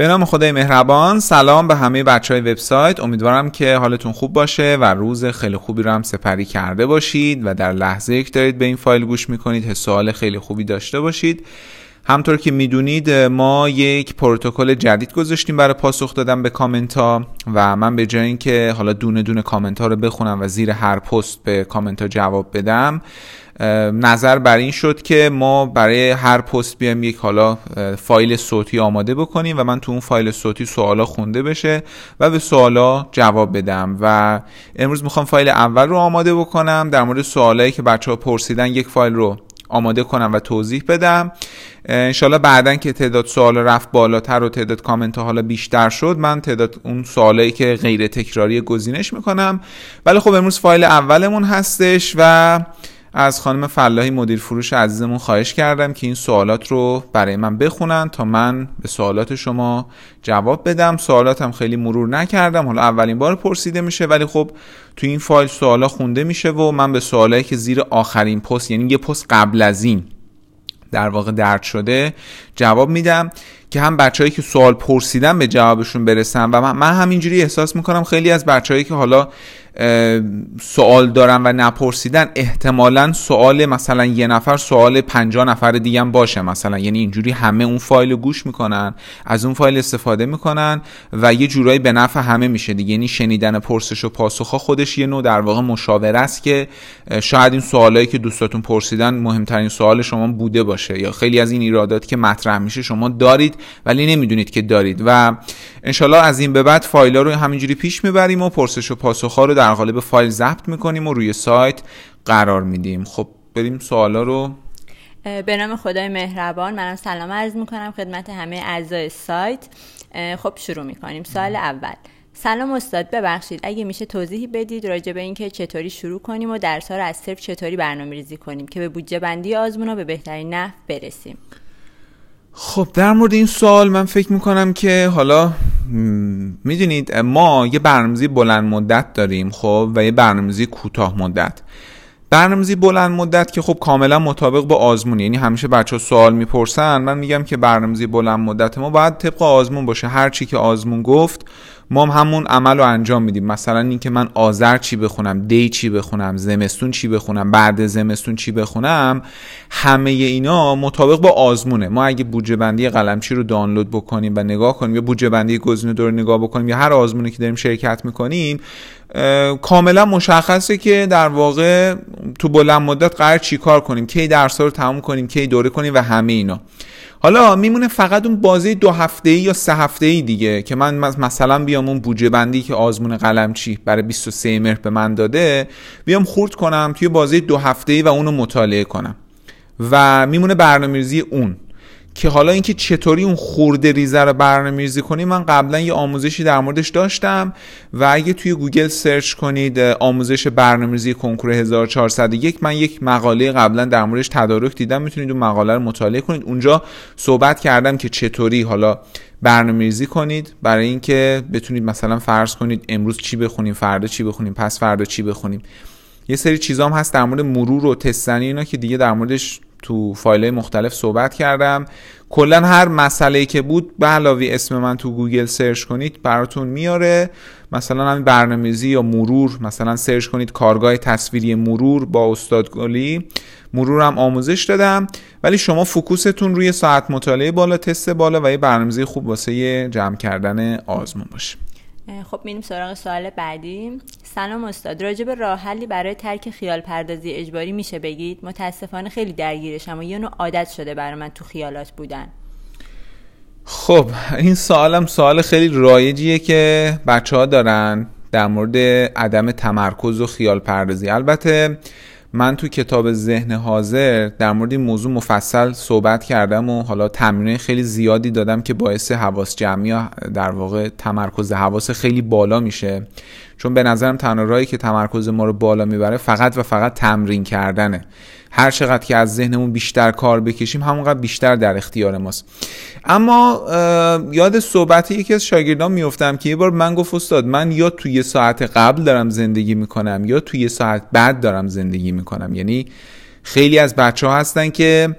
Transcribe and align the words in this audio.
به 0.00 0.08
نام 0.08 0.24
خدای 0.24 0.52
مهربان. 0.52 1.20
سلام 1.20 1.68
به 1.68 1.76
همه 1.76 2.02
بچه 2.02 2.34
های 2.34 2.40
وبسایت. 2.40 3.00
امیدوارم 3.00 3.50
که 3.50 3.76
حالتون 3.76 4.12
خوب 4.12 4.32
باشه 4.32 4.76
و 4.80 4.84
روز 4.84 5.24
خیلی 5.24 5.56
خوبی 5.56 5.82
رو 5.82 5.90
هم 5.90 6.02
سپری 6.02 6.44
کرده 6.44 6.86
باشید 6.86 7.40
و 7.44 7.54
در 7.54 7.72
لحظه 7.72 8.14
یک 8.14 8.32
دارید 8.32 8.58
به 8.58 8.64
این 8.64 8.76
فایل 8.76 9.04
گوش 9.04 9.28
می‌کنید 9.28 9.64
حس 9.64 9.88
حال 9.88 10.12
خیلی 10.12 10.38
خوبی 10.38 10.64
داشته 10.64 11.00
باشید. 11.00 11.46
همطور 12.04 12.36
که 12.36 12.50
می‌دونید 12.50 13.10
ما 13.10 13.68
یک 13.68 14.14
پروتکل 14.14 14.74
جدید 14.74 15.12
گذاشتیم 15.12 15.56
برای 15.56 15.74
پاسخ 15.74 16.14
دادن 16.14 16.42
به 16.42 16.50
کامنت 16.50 16.94
ها 16.94 17.26
و 17.54 17.76
من 17.76 17.96
به 17.96 18.06
جای 18.06 18.26
اینکه 18.26 18.74
حالا 18.76 18.92
دونه 18.92 19.22
دونه 19.22 19.42
کامنت 19.42 19.80
ها 19.80 19.86
رو 19.86 19.96
بخونم 19.96 20.40
و 20.40 20.48
زیر 20.48 20.70
هر 20.70 20.98
پست 20.98 21.42
به 21.44 21.64
کامنت 21.64 22.02
ها 22.02 22.08
جواب 22.08 22.46
بدم 22.54 23.02
نظر 23.92 24.38
بر 24.38 24.56
این 24.56 24.70
شد 24.70 25.02
که 25.02 25.30
ما 25.32 25.66
برای 25.66 26.10
هر 26.10 26.40
پست 26.40 26.78
بیایم 26.78 27.02
یک 27.02 27.16
حالا 27.16 27.58
فایل 27.96 28.36
صوتی 28.36 28.78
آماده 28.78 29.14
بکنیم 29.14 29.58
و 29.58 29.64
من 29.64 29.80
تو 29.80 29.92
اون 29.92 30.00
فایل 30.00 30.30
صوتی 30.30 30.66
سوالا 30.66 31.04
خونده 31.04 31.42
بشه 31.42 31.82
و 32.20 32.30
به 32.30 32.38
سوالا 32.38 33.06
جواب 33.12 33.58
بدم. 33.58 33.98
و 34.00 34.40
امروز 34.76 35.04
می‌خوام 35.04 35.26
فایل 35.26 35.48
اول 35.48 35.88
رو 35.88 35.96
آماده 35.96 36.34
بکنم 36.34 36.88
در 36.92 37.02
مورد 37.02 37.22
سوالایی 37.22 37.72
که 37.72 37.82
بچه 37.82 38.10
ها 38.10 38.16
پرسیدن 38.16 38.66
یک 38.66 38.88
فایل 38.88 39.14
رو 39.14 39.36
آماده 39.68 40.02
کنم 40.02 40.30
و 40.32 40.38
توضیح 40.38 40.82
بدم. 40.88 41.32
انشالله 41.84 42.38
بعدا 42.38 42.74
که 42.74 42.92
تعداد 42.92 43.26
سوال 43.26 43.58
رفت 43.58 43.92
بالاتر 43.92 44.42
و 44.42 44.48
تعداد 44.48 44.82
کامنت 44.82 45.18
ها 45.18 45.24
حالا 45.24 45.42
بیشتر 45.42 45.88
شد 45.88 46.16
من 46.18 46.40
تعداد 46.40 46.80
اون 46.84 47.04
سوالایی 47.04 47.50
که 47.52 47.78
غیر 47.82 48.06
تکراری 48.06 48.60
گزینش 48.60 49.12
می‌کنم. 49.12 49.60
ولی 50.06 50.18
خب 50.18 50.34
امروز 50.34 50.58
فایل 50.58 50.84
اولمون 50.84 51.44
هستش 51.44 52.14
و 52.18 52.60
از 53.12 53.40
خانم 53.40 53.66
فلاحی 53.66 54.10
مدیر 54.10 54.38
فروش 54.38 54.72
عزیزمون 54.72 55.18
خواهش 55.18 55.54
کردم 55.54 55.92
که 55.92 56.06
این 56.06 56.14
سوالات 56.14 56.68
رو 56.68 57.04
برای 57.12 57.36
من 57.36 57.58
بخونن 57.58 58.08
تا 58.08 58.24
من 58.24 58.68
به 58.82 58.88
سوالات 58.88 59.34
شما 59.34 59.86
جواب 60.22 60.68
بدم. 60.68 60.96
سوالاتم 60.96 61.50
خیلی 61.50 61.76
مرور 61.76 62.08
نکردم. 62.08 62.66
حالا 62.66 62.82
اولین 62.82 63.18
بار 63.18 63.36
پرسیده 63.36 63.80
میشه 63.80 64.06
ولی 64.06 64.26
خب 64.26 64.50
تو 64.96 65.06
این 65.06 65.18
فایل 65.18 65.48
سوالا 65.48 65.88
خونده 65.88 66.24
میشه 66.24 66.50
و 66.50 66.70
من 66.70 66.92
به 66.92 67.00
سوالایی 67.00 67.42
که 67.42 67.56
زیر 67.56 67.80
آخرین 67.90 68.40
پست 68.40 68.70
یعنی 68.70 68.90
یه 68.90 68.98
پست 68.98 69.26
قبل 69.30 69.62
از 69.62 69.84
این 69.84 70.04
در 70.92 71.08
واقع 71.08 71.32
درد 71.32 71.62
شده 71.62 72.14
جواب 72.56 72.88
میدم 72.88 73.30
که 73.70 73.80
هم 73.80 73.96
بچههایی 73.96 74.30
که 74.30 74.42
سوال 74.42 74.74
پرسیدن 74.74 75.38
به 75.38 75.46
جوابشون 75.46 76.04
برسن. 76.04 76.50
و 76.50 76.72
من 76.74 76.92
همینجوری 76.92 77.42
احساس 77.42 77.76
می‌کنم 77.76 78.04
خیلی 78.04 78.30
از 78.30 78.44
بچههایی 78.44 78.84
که 78.84 78.94
حالا 78.94 79.28
سوال 80.60 81.10
دارن 81.10 81.42
و 81.44 81.52
نپرسیدن 81.52 82.28
احتمالا 82.34 83.12
سوال 83.12 83.66
مثلا 83.66 84.04
یه 84.04 84.26
نفر 84.26 84.56
سوال 84.56 85.00
پنجا 85.00 85.44
نفر 85.44 85.72
دیگه 85.72 86.04
باشه 86.04 86.42
مثلا. 86.42 86.78
یعنی 86.78 86.98
اینجوری 86.98 87.30
همه 87.30 87.64
اون 87.64 87.78
فایل 87.78 88.10
رو 88.10 88.16
گوش 88.16 88.46
می‌کنن 88.46 88.94
از 89.26 89.44
اون 89.44 89.54
فایل 89.54 89.78
استفاده 89.78 90.26
می‌کنن 90.26 90.82
و 91.12 91.34
یه 91.34 91.46
جورایی 91.46 91.78
به 91.78 91.92
نفع 91.92 92.20
همه 92.20 92.48
میشه 92.48 92.74
دیگه. 92.74 92.90
یعنی 92.90 93.08
شنیدن 93.08 93.58
پرسش 93.58 94.04
و 94.04 94.08
پاسخ 94.08 94.54
خودش 94.54 94.98
یه 94.98 95.06
نوع 95.06 95.22
در 95.22 95.40
واقع 95.40 95.60
مشاوره 95.60 96.18
است 96.18 96.42
که 96.42 96.68
شاید 97.22 97.52
این 97.52 97.62
سوالایی 97.62 98.06
که 98.06 98.18
دوستاتون 98.18 98.62
پرسیدن 98.62 99.14
مهمترین 99.14 99.68
سوال 99.68 100.02
شما 100.02 100.26
بوده 100.26 100.62
باشه 100.62 100.98
یا 100.98 101.12
خیلی 101.12 101.40
از 101.40 101.50
این 101.50 101.60
ایرادات 101.60 102.06
که 102.06 102.16
مطرح 102.16 102.58
میشه 102.58 102.82
شما 102.82 103.08
دارید 103.08 103.54
ولی 103.86 104.06
نمی‌دونید 104.16 104.50
که 104.50 104.62
دارید. 104.62 105.02
و 105.06 105.36
انشالله 105.84 106.16
از 106.16 106.38
این 106.38 106.52
به 106.52 106.62
بعد 106.62 106.82
فایل 106.82 107.16
رو 107.16 107.30
همینجوری 107.30 107.74
پیش 107.74 108.04
می‌بریم 108.04 108.42
و 108.42 108.48
پرسش 108.48 108.90
و 108.90 108.94
پاسخ 108.94 109.34
ها 109.34 109.44
رو 109.44 109.54
در 109.60 109.74
قالب 109.74 110.00
فایل 110.00 110.30
ضبط 110.30 110.68
می‌کنیم 110.68 111.06
و 111.06 111.14
روی 111.14 111.32
سایت 111.32 111.82
قرار 112.24 112.62
میدیم. 112.62 113.04
خب 113.04 113.28
بریم 113.54 113.78
سوالا 113.78 114.22
رو. 114.22 114.54
به 115.22 115.56
نام 115.56 115.76
خدای 115.76 116.08
مهربان. 116.08 116.74
منم 116.74 116.96
سلام 116.96 117.32
عرض 117.32 117.56
می‌کنم 117.56 117.92
خدمت 117.96 118.30
همه 118.30 118.56
اعضای 118.56 119.08
سایت. 119.08 119.68
خب 120.36 120.52
شروع 120.56 120.84
می‌کنیم. 120.84 121.22
سال 121.22 121.56
اول. 121.56 121.92
سلام 122.32 122.72
استاد 122.72 123.10
ببخشید. 123.10 123.60
اگه 123.62 123.84
میشه 123.84 124.06
توضیحی 124.06 124.46
بدید 124.46 124.86
راجع 124.86 125.12
به 125.12 125.20
اینکه 125.20 125.50
چطوری 125.50 125.90
شروع 125.90 126.20
کنیم 126.20 126.50
و 126.50 126.58
درس 126.58 126.90
رو 126.90 127.02
از 127.02 127.16
صرف 127.16 127.40
چطوری 127.40 127.76
برنامه 127.76 128.10
ریزی 128.10 128.36
کنیم 128.36 128.68
که 128.68 128.80
به 128.80 128.88
بودجه 128.88 129.18
بندی 129.18 129.56
آزمون 129.56 129.94
به 129.94 130.04
بهترین 130.04 130.54
نحو 130.54 130.72
برسیم. 130.88 131.38
خب 132.52 132.88
در 132.94 133.12
مورد 133.12 133.32
این 133.32 133.46
سوال 133.46 133.88
من 133.88 134.04
فکر 134.04 134.32
می‌کنم 134.32 134.72
که 134.72 135.10
حالا 135.14 135.52
می‌دونید 136.64 137.16
ما 137.16 137.66
یه 137.66 137.78
برنامه‌ریزی 137.78 138.28
بلند 138.28 138.64
مدت 138.64 139.12
داریم 139.12 139.50
خب 139.50 139.90
و 139.94 140.04
یه 140.04 140.10
برنامه‌ریزی 140.10 140.66
کوتاه 140.66 141.18
مدت. 141.18 141.62
برنامه‌ریزی 142.30 142.74
بلند 142.74 143.10
مدت 143.10 143.50
که 143.50 143.62
خب 143.62 143.78
کاملا 143.80 144.18
مطابق 144.18 144.64
با 144.64 144.76
آزمون 144.76 145.20
یعنی 145.20 145.36
همیشه 145.36 145.68
بچه 145.68 145.96
ها 145.96 146.00
سوال 146.00 146.34
می‌پرسن 146.34 147.02
من 147.02 147.18
میگم 147.18 147.42
که 147.42 147.56
برنامه‌ریزی 147.56 148.06
بلند 148.06 148.38
مدت 148.38 148.78
ما 148.78 148.90
باید 148.90 149.16
طبق 149.16 149.42
آزمون 149.42 149.86
باشه. 149.86 150.08
هر 150.08 150.30
چی 150.30 150.46
که 150.46 150.56
آزمون 150.56 151.02
گفت 151.02 151.44
ما 151.92 152.06
هم 152.06 152.20
همون 152.20 152.46
عمل 152.46 152.78
رو 152.78 152.84
انجام 152.84 153.22
میدیم. 153.22 153.46
مثلا 153.46 153.80
اینکه 153.80 154.10
من 154.10 154.28
آذر 154.34 154.78
چی 154.78 154.96
بخونم 154.96 155.46
دی 155.46 155.68
چی 155.68 155.90
بخونم 155.90 156.36
زمستون 156.36 156.90
چی 156.90 157.08
بخونم 157.08 157.50
بعد 157.50 157.86
زمستون 157.86 158.36
چی 158.36 158.52
بخونم 158.52 159.22
همه 159.70 160.10
اینا 160.10 160.74
مطابق 160.74 161.20
با 161.20 161.30
آزمونه. 161.30 161.88
ما 161.88 162.04
اگه 162.04 162.24
بودجه 162.24 162.56
بندی 162.56 162.88
قلمچی 162.88 163.34
رو 163.34 163.42
دانلود 163.42 163.90
بکنیم 163.90 164.32
و 164.36 164.42
نگاه 164.42 164.78
کنیم 164.78 164.94
یا 164.94 165.00
بودجه 165.00 165.28
بندی 165.28 165.58
گزینه 165.58 165.92
دور 165.92 166.12
نگاه 166.12 166.38
بکنیم 166.38 166.68
یا 166.68 166.76
هر 166.76 166.92
آزمونی 166.92 167.30
که 167.30 167.38
داریم 167.38 167.54
شرکت 167.54 168.04
می‌کنیم 168.04 168.60
کاملا 169.62 170.04
مشخصه 170.04 170.76
که 170.76 171.06
در 171.10 171.28
واقع 171.28 171.94
تو 172.38 172.48
بلند 172.48 172.82
مدت 172.82 173.16
قرار 173.16 173.38
چی 173.38 173.58
کار 173.58 173.80
کنیم؟ 173.80 174.06
کی 174.06 174.28
درس 174.28 174.60
رو 174.60 174.70
تموم 174.70 175.00
کنیم 175.00 175.28
کی 175.28 175.46
دوره 175.46 175.70
کنیم 175.70 175.94
و 175.94 175.98
همه 175.98 176.32
اینا. 176.32 176.60
حالا 177.22 177.56
میمونه 177.56 177.88
فقط 177.88 178.26
اون 178.26 178.40
بازی 178.40 178.74
دو 178.74 178.90
هفته 178.90 179.30
یا 179.30 179.52
سه 179.52 179.74
هفته 179.74 180.06
ای 180.06 180.22
دیگه 180.22 180.62
که 180.62 180.74
من 180.74 180.94
مثلا 180.94 181.64
بیام 181.64 181.88
اون 181.88 181.98
بودجه 182.00 182.28
بندی 182.28 182.62
که 182.62 182.74
آزمون 182.74 183.16
قلمچی 183.16 183.78
برای 183.84 184.02
23 184.02 184.58
مهر 184.58 184.78
به 184.82 184.90
من 184.90 185.14
داده 185.14 185.68
بیام 186.04 186.24
خورد 186.24 186.54
کنم 186.54 186.94
توی 186.96 187.08
بازه 187.08 187.40
دو 187.40 187.56
هفته 187.56 187.92
ای 187.92 188.02
و 188.02 188.08
اونو 188.08 188.32
مطالعه 188.32 188.84
کنم. 188.84 189.16
و 189.90 190.26
میمونه 190.26 190.54
برنامه‌ریزی 190.54 191.20
اون. 191.20 191.56
که 192.20 192.28
حالا 192.28 192.52
اینکه 192.52 192.74
چطوری 192.74 193.22
اون 193.22 193.34
خورده 193.34 193.92
ریزه 193.92 194.20
رو 194.20 194.32
برنامه‌ریزی 194.32 195.02
کنیم 195.02 195.28
من 195.28 195.44
قبلا 195.44 195.80
یه 195.80 195.92
آموزشی 195.92 196.44
در 196.44 196.60
موردش 196.60 196.88
داشتم 196.88 197.52
و 197.92 198.08
اگه 198.12 198.32
توی 198.32 198.52
گوگل 198.52 198.88
search 198.88 199.34
کنید 199.34 199.78
آموزش 199.78 200.46
برنامه‌ریزی 200.46 201.14
کنکور 201.14 201.50
1401 201.50 202.62
من 202.62 202.76
یک 202.76 203.02
مقاله 203.02 203.52
قبلا 203.52 203.84
در 203.84 204.04
موردش 204.04 204.28
تدارک 204.28 204.74
دیدم 204.74 205.02
می‌تونید 205.02 205.30
اون 205.30 205.40
مقاله 205.40 205.74
رو 205.74 205.80
مطالعه 205.80 206.20
کنید. 206.20 206.42
اونجا 206.44 206.82
صحبت 207.16 207.60
کردم 207.60 207.96
که 207.96 208.08
چطوری 208.08 208.62
حالا 208.62 208.98
برنامه‌ریزی 209.42 210.06
کنید 210.06 210.54
برای 210.62 210.86
اینکه 210.86 211.42
بتونید 211.52 211.82
مثلا 211.82 212.18
فرض 212.18 212.56
کنید 212.56 212.84
امروز 212.88 213.16
چی 213.16 213.36
بخونیم 213.36 213.74
فردا 213.74 214.06
چی 214.06 214.24
بخونیم 214.24 214.54
پس 214.54 214.78
فردا 214.78 215.04
چی 215.04 215.22
بخونیم. 215.22 215.62
یه 216.28 216.36
سری 216.36 216.58
چیزام 216.58 216.92
هست 216.92 217.14
در 217.14 217.24
مورد 217.24 217.40
مرور 217.40 217.86
و 217.86 217.94
تست 217.94 218.20
زنی 218.20 218.46
اینا 218.46 218.64
که 218.64 218.76
دیگه 218.76 218.96
در 218.96 219.12
موردش 219.12 219.60
تو 219.82 220.14
فایل 220.14 220.50
مختلف 220.50 220.94
صحبت 220.94 221.34
کردم. 221.34 221.84
کلا 222.30 222.60
هر 222.60 222.88
مسئله 222.88 223.46
که 223.46 223.62
بود 223.62 223.98
به 223.98 224.06
علاوه 224.06 224.46
اسم 224.50 224.78
من 224.78 224.96
تو 224.96 225.10
گوگل 225.10 225.44
search 225.44 225.84
کنید 225.84 226.22
براتون 226.22 226.68
میاره. 226.68 227.30
مثلا 227.72 228.10
همین 228.10 228.24
برنامه‌ریزی 228.24 228.88
یا 228.88 229.02
مرور 229.02 229.58
مثلا 229.60 229.96
search 229.96 230.26
کنید 230.26 230.52
کارگاه 230.52 230.96
تصویری 230.96 231.54
مرور 231.54 232.04
با 232.04 232.32
استاد 232.32 232.70
گلی. 232.70 233.28
مرور 233.74 234.02
هم 234.02 234.18
آموزش 234.18 234.64
دادم. 234.64 235.06
ولی 235.42 235.58
شما 235.58 235.84
focus 235.84 236.28
تون 236.28 236.54
روی 236.54 236.72
ساعت 236.72 237.10
مطالعه 237.10 237.52
بالا 237.52 237.76
تست 237.76 238.10
بالا 238.10 238.40
و 238.40 238.50
یه 238.50 238.56
برنامه‌ریزی 238.56 239.04
خوب 239.04 239.26
واسه 239.26 239.88
جمع 239.88 240.16
کردن 240.16 240.78
آزمون 240.86 241.26
باشه. 241.32 241.56
خب 242.30 242.40
میریم 242.44 242.60
سراغ 242.60 242.94
سوال 242.94 243.30
بعدی. 243.30 243.98
سلام 244.22 244.64
استاد 244.64 245.02
راجع 245.02 245.24
به 245.24 245.34
راه 245.34 245.58
حلی 245.58 245.86
برای 245.86 246.14
ترک 246.14 246.50
خیال 246.50 246.80
پردازی 246.80 247.30
اجباری 247.30 247.72
میشه 247.72 247.98
بگید؟ 247.98 248.38
متاسفانه 248.42 249.08
خیلی 249.08 249.32
درگیرشم 249.32 249.98
و 249.98 250.02
یه 250.02 250.18
نوع 250.18 250.30
عادت 250.38 250.70
شده 250.70 250.94
برای 250.94 251.14
من 251.14 251.28
تو 251.28 251.44
خیالات 251.44 251.90
بودن. 251.90 252.28
خب 253.64 254.06
این 254.38 254.54
سوالم 254.54 255.06
سوال 255.06 255.42
خیلی 255.42 255.68
رایجیه 255.68 256.38
که 256.38 256.92
بچه 257.06 257.36
ها 257.36 257.46
دارن 257.46 258.06
در 258.32 258.46
مورد 258.46 258.76
عدم 259.16 259.50
تمرکز 259.50 260.20
و 260.20 260.26
خیال 260.26 260.58
پردازی. 260.58 261.08
البته 261.08 261.78
من 262.32 262.56
تو 262.56 262.68
کتاب 262.68 263.12
ذهن 263.12 263.52
حاضر 263.52 264.28
در 264.38 264.52
مورد 264.52 264.72
این 264.72 264.80
موضوع 264.80 265.12
مفصل 265.12 265.72
صحبت 265.72 266.24
کردم 266.24 266.70
و 266.70 266.82
حالا 266.82 267.08
تمرین 267.08 267.58
خیلی 267.58 267.82
زیادی 267.82 268.30
دادم 268.30 268.62
که 268.62 268.74
باعث 268.74 269.12
حواس 269.12 269.56
جمعی 269.56 269.94
در 270.34 270.50
واقع 270.50 270.88
تمرکز 270.88 271.52
حواس 271.52 271.90
خیلی 271.90 272.22
بالا 272.22 272.60
میشه. 272.60 273.06
چون 273.56 273.74
به 273.74 273.82
نظرم 273.82 274.16
تنها 274.16 274.44
راهی 274.44 274.66
که 274.66 274.76
تمرکز 274.76 275.28
ما 275.28 275.44
رو 275.44 275.52
بالا 275.52 275.84
می‌بره 275.84 276.16
فقط 276.16 276.58
و 276.58 276.62
فقط 276.62 276.94
تمرین 276.94 277.44
کردنه. 277.44 278.04
هر 278.50 278.70
چقدر 278.70 279.04
که 279.04 279.16
از 279.16 279.34
ذهنمون 279.34 279.72
بیشتر 279.72 280.10
کار 280.10 280.40
بکشیم 280.40 280.82
همونقدر 280.82 281.20
بیشتر 281.20 281.56
در 281.56 281.76
اختیار 281.76 282.18
ماست. 282.18 282.44
اما 283.04 283.62
یاد 284.32 284.58
صحبت 284.58 285.10
یکی 285.10 285.34
از 285.34 285.44
شاگردان 285.44 285.92
میفتم 285.92 286.36
که 286.36 286.48
یه 286.48 286.56
بار 286.56 286.70
من 286.70 286.94
گفت 286.94 287.14
استاد 287.14 287.46
من 287.46 287.72
یا 287.72 287.90
توی 287.90 288.22
ساعت 288.22 288.62
قبل 288.62 289.02
دارم 289.02 289.30
زندگی 289.30 289.74
می‌کنم 289.74 290.22
یا 290.24 290.40
توی 290.40 290.68
ساعت 290.68 291.02
بعد 291.12 291.40
دارم 291.40 291.68
زندگی 291.68 292.12
می‌کنم. 292.12 292.54
یعنی 292.54 292.86
خیلی 293.42 293.78
از 293.78 293.94
بچه 293.94 294.26
ها 294.26 294.36
هستن 294.36 294.70
که 294.70 295.16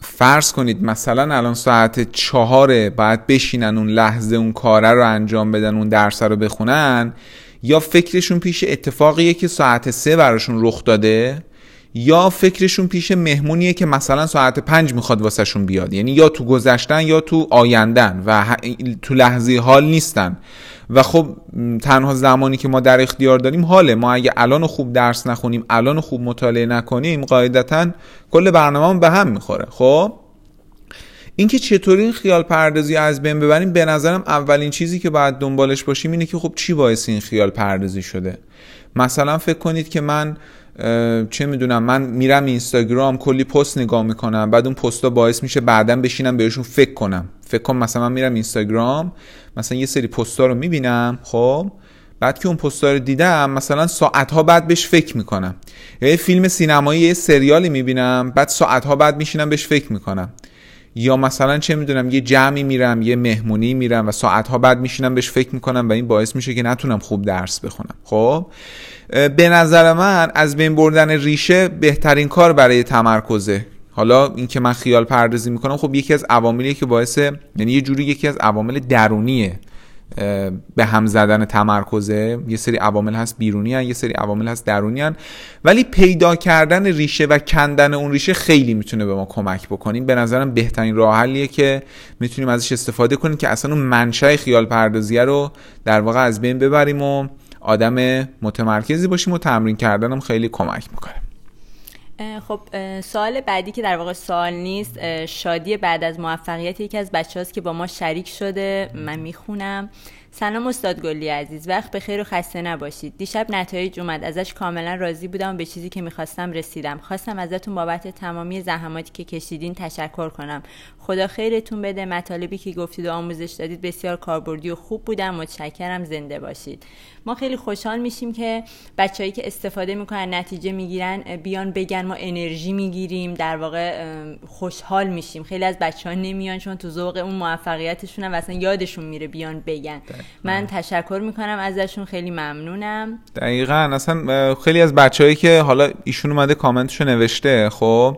فرض 0.00 0.52
کنید 0.52 0.82
مثلا 0.82 1.36
الان 1.36 1.54
ساعت 1.54 2.12
چهاره 2.12 2.90
باید 2.90 3.26
بشینن 3.26 3.78
اون 3.78 3.88
لحظه 3.88 4.36
اون 4.36 4.52
کاره 4.52 4.92
رو 4.92 5.06
انجام 5.06 5.52
بدن 5.52 5.76
اون 5.76 5.88
درس 5.88 6.22
رو 6.22 6.36
بخونن 6.36 7.12
یا 7.62 7.80
فکرشون 7.80 8.38
پیش 8.38 8.64
اتفاقیه 8.68 9.34
که 9.34 9.48
ساعت 9.48 9.90
سه 9.90 10.16
براشون 10.16 10.66
رخ 10.66 10.84
داده؟ 10.84 11.42
یا 11.98 12.30
فکرشون 12.30 12.86
پیش 12.86 13.10
مهمونیه 13.10 13.72
که 13.72 13.86
مثلا 13.86 14.26
ساعت 14.26 14.58
پنج 14.58 14.94
می‌خواد 14.94 15.22
واسهشون 15.22 15.66
بیاد. 15.66 15.92
یعنی 15.92 16.12
یا 16.12 16.28
تو 16.28 16.44
گذشتن 16.44 17.00
یا 17.00 17.20
تو 17.20 17.46
آیندن 17.50 18.22
و 18.26 18.56
تو 19.02 19.14
لحظه 19.14 19.58
حال 19.58 19.84
نیستن. 19.84 20.36
و 20.90 21.02
خب 21.02 21.36
تنها 21.82 22.14
زمانی 22.14 22.56
که 22.56 22.68
ما 22.68 22.80
در 22.80 23.00
اختیار 23.00 23.38
داریم 23.38 23.64
حاله. 23.64 23.94
ما 23.94 24.12
اگه 24.12 24.32
الان 24.36 24.66
خوب 24.66 24.92
درس 24.92 25.26
نخونیم 25.26 25.64
الان 25.70 26.00
خوب 26.00 26.20
مطالعه 26.20 26.66
نکنیم 26.66 27.24
قاعدتا 27.24 27.86
کل 28.30 28.50
برنامه 28.50 29.00
به 29.00 29.10
هم 29.10 29.28
می‌خوره. 29.28 29.66
خب؟ 29.70 30.12
اینکه 31.36 31.58
چطوری 31.58 32.02
این 32.02 32.12
خیال 32.12 32.42
پردازی 32.42 32.96
از 32.96 33.22
بین 33.22 33.40
ببریم 33.40 33.72
به 33.72 33.84
نظرم 33.84 34.22
اولین 34.26 34.70
چیزی 34.70 34.98
که 34.98 35.10
باید 35.10 35.34
دنبالش 35.34 35.84
باشیم 35.84 36.10
اینه 36.10 36.26
که 36.26 36.38
خب 36.38 36.52
چی 36.56 36.74
باعث 36.74 37.08
این 37.08 37.20
خیال 37.20 37.50
پردازی 37.50 38.02
شده؟ 38.02 38.38
مثلا 38.96 39.38
فکر 39.38 39.58
کنید 39.58 39.88
که 39.88 40.00
من 40.00 40.36
چه 41.30 41.46
می‌دونم 41.46 41.82
من 41.82 42.02
میرم 42.02 42.44
اینستاگرام 42.44 43.18
کلی 43.18 43.44
پست 43.44 43.78
نگاه 43.78 44.02
می‌کنم 44.02 44.50
بعد 44.50 44.66
اون 44.66 44.74
پستا 44.74 45.10
باعث 45.10 45.42
میشه 45.42 45.60
بعدا 45.60 45.96
بشینم 45.96 46.36
بهشون 46.36 46.64
فکر 46.64 46.94
کنم. 46.94 47.28
فکر 47.46 47.62
کنم 47.62 47.76
مثلا 47.76 48.02
من 48.02 48.12
میرم 48.12 48.34
اینستاگرام 48.34 49.12
مثلا 49.56 49.78
یه 49.78 49.86
سری 49.86 50.06
پستا 50.06 50.46
رو 50.46 50.54
می‌بینم 50.54 51.18
خب؟ 51.22 51.70
بعد 52.20 52.38
که 52.38 52.48
اون 52.48 52.56
پستا 52.56 52.92
رو 52.92 52.98
دیدم 52.98 53.50
مثلا 53.50 53.86
ساعت 53.86 54.30
ها 54.32 54.42
بعد 54.42 54.66
بهش 54.66 54.86
فکر 54.86 55.16
می‌کنم. 55.16 55.54
یا 56.02 56.08
یه 56.08 56.16
فیلم 56.16 56.48
سینمایی 56.48 57.00
یه 57.00 57.14
سریالی 57.14 57.68
می‌بینم 57.68 58.32
بعد 58.36 58.48
ساعت 58.48 58.84
ها 58.84 58.96
بعد 58.96 59.16
میشینم 59.16 59.50
بهش 59.50 59.66
فکر 59.66 59.92
می‌کنم. 59.92 60.28
یا 61.00 61.16
مثلا 61.16 61.58
چه 61.58 61.74
می‌دونم 61.74 62.10
یه 62.10 62.20
جمعی 62.20 62.62
میرم 62.62 63.02
یه 63.02 63.16
مهمونی 63.16 63.74
میرم 63.74 64.08
و 64.08 64.12
ساعت 64.12 64.48
ها 64.48 64.58
بعد 64.58 64.80
میشینم 64.80 65.14
بهش 65.14 65.30
فکر 65.30 65.48
می‌کنم 65.54 65.88
و 65.88 65.92
این 65.92 66.06
باعث 66.08 66.36
میشه 66.36 66.54
که 66.54 66.62
نتونم 66.62 66.98
خوب 66.98 67.22
درس 67.24 67.60
بخونم. 67.60 67.94
خب؟ 68.04 68.46
به 69.08 69.48
نظر 69.48 69.92
من 69.92 70.28
از 70.34 70.56
بین 70.56 70.74
بردن 70.74 71.10
ریشه 71.10 71.68
بهترین 71.68 72.28
کار 72.28 72.52
برای 72.52 72.82
تمرکزه. 72.82 73.66
حالا 73.90 74.34
اینکه 74.34 74.60
من 74.60 74.72
خیال 74.72 75.04
پردازی 75.04 75.50
می‌کنم 75.50 75.76
خب 75.76 75.94
یکی 75.94 76.14
از 76.14 76.26
عواملیه 76.30 76.74
که 76.74 76.86
باعث 76.86 77.18
یعنی 77.56 77.72
یه 77.72 77.80
جوری 77.80 78.04
یکی 78.04 78.28
از 78.28 78.36
عوامل 78.36 78.78
درونیه. 78.78 79.60
به 80.76 80.84
هم 80.84 81.06
زدن 81.06 81.44
تمرکزه. 81.44 82.38
یه 82.48 82.56
سری 82.56 82.76
عوامل 82.76 83.14
هست 83.14 83.38
بیرونی 83.38 83.74
هن، 83.74 83.82
یه 83.82 83.94
سری 83.94 84.12
عوامل 84.12 84.48
هست 84.48 84.66
درونی 84.66 85.00
هن. 85.00 85.16
ولی 85.64 85.84
پیدا 85.84 86.36
کردن 86.36 86.86
ریشه 86.86 87.26
و 87.26 87.38
کندن 87.38 87.94
اون 87.94 88.12
ریشه 88.12 88.32
خیلی 88.32 88.74
می‌تونه 88.74 89.06
به 89.06 89.14
ما 89.14 89.24
کمک 89.24 89.68
بکنیم 89.68 90.06
به 90.06 90.14
نظرم 90.14 90.54
بهترین 90.54 90.96
راه 90.96 91.16
حلیه 91.16 91.46
که 91.46 91.82
می‌تونیم 92.20 92.48
ازش 92.48 92.72
استفاده 92.72 93.16
کنیم 93.16 93.36
که 93.36 93.48
اصلا 93.48 93.74
اون 93.74 93.82
منشأ 93.82 94.36
خیال 94.36 94.66
پردازیه 94.66 95.24
رو 95.24 95.52
در 95.84 96.00
واقع 96.00 96.20
از 96.20 96.40
بین 96.40 96.58
ببریم 96.58 97.02
و 97.02 97.28
آدم 97.60 98.28
متمرکزی 98.42 99.06
باشیم 99.06 99.34
و 99.34 99.38
تمرین 99.38 99.76
کردنم 99.76 100.20
خیلی 100.20 100.48
کمک 100.48 100.84
می‌کنه. 100.90 101.14
خب 102.48 102.60
سوال 103.00 103.40
بعدی 103.40 103.72
که 103.72 103.82
در 103.82 103.96
واقع 103.96 104.12
سوال 104.12 104.52
نیست 104.52 105.26
شادی 105.26 105.76
بعد 105.76 106.04
از 106.04 106.20
موفقیت 106.20 106.80
یکی 106.80 106.98
از 106.98 107.10
بچه 107.10 107.40
هاست 107.40 107.54
که 107.54 107.60
با 107.60 107.72
ما 107.72 107.86
شریک 107.86 108.28
شده. 108.28 108.90
من 108.94 109.18
می‌خونم. 109.18 109.90
سلام 110.40 110.66
استاد 110.66 111.00
گلی 111.00 111.28
عزیز 111.28 111.68
وقت 111.68 111.90
به 111.90 112.00
خیر 112.00 112.20
و 112.20 112.24
خسته 112.24 112.62
نباشید. 112.62 113.14
دیشب 113.18 113.46
نتایج 113.50 114.00
اومد 114.00 114.24
ازش 114.24 114.54
کاملا 114.54 114.94
راضی 114.94 115.28
بودم 115.28 115.54
و 115.54 115.56
به 115.56 115.64
چیزی 115.64 115.88
که 115.88 116.02
می‌خواستم 116.02 116.52
رسیدم. 116.52 116.98
خواستم 116.98 117.38
ازتون 117.38 117.74
بابت 117.74 118.08
تمامی 118.08 118.60
زحماتی 118.60 119.10
که 119.12 119.24
کشیدین 119.24 119.74
تشکر 119.74 120.28
کنم. 120.28 120.62
خدا 120.98 121.26
خیرتون 121.26 121.82
بده 121.82 122.04
مطالبی 122.04 122.58
که 122.58 122.72
گفتید 122.72 123.06
و 123.06 123.12
آموزش 123.12 123.52
دادید 123.58 123.80
بسیار 123.80 124.16
کاربردی 124.16 124.70
و 124.70 124.74
خوب 124.74 125.04
بودم. 125.04 125.34
متشکرم 125.34 126.04
زنده 126.04 126.38
باشید. 126.38 126.82
ما 127.26 127.34
خیلی 127.34 127.56
خوشحال 127.56 127.98
میشیم 127.98 128.32
که 128.32 128.64
بچههایی 128.98 129.32
که 129.32 129.46
استفاده 129.46 129.94
می‌کنن 129.94 130.34
نتیجه 130.34 130.72
می‌گیرن 130.72 131.36
بیان 131.36 131.70
بگن 131.70 132.04
ما 132.04 132.14
انرژی 132.18 132.72
می‌گیریم. 132.72 133.34
در 133.34 133.56
واقع 133.56 134.14
خوشحال 134.46 135.06
میشیم. 135.06 135.42
خیلی 135.42 135.64
از 135.64 135.76
بچه 135.78 136.08
ها 136.08 136.14
نمیان 136.14 136.58
چون 136.58 136.76
تو 136.76 136.90
ذوق 136.90 137.16
اون 137.16 137.34
موفقیتشون 137.34 138.24
و 138.24 138.34
اصلا 138.34 138.54
یادشون 138.54 139.04
میره 139.04 139.28
بیان 139.28 139.60
بگن. 139.66 140.02
من 140.44 140.66
تشکر 140.66 141.20
می‌کنم 141.22 141.58
ازشون 141.60 142.04
خیلی 142.04 142.30
ممنونم. 142.30 143.18
دقیقا. 143.36 143.74
اصلا 143.74 144.54
خیلی 144.54 144.80
از 144.80 144.94
بچههایی 144.94 145.36
که 145.36 145.60
حالا 145.60 145.90
ایشون 146.04 146.30
اومده 146.30 146.54
کامنتشو 146.54 147.04
نوشته 147.04 147.70
خب 147.70 148.16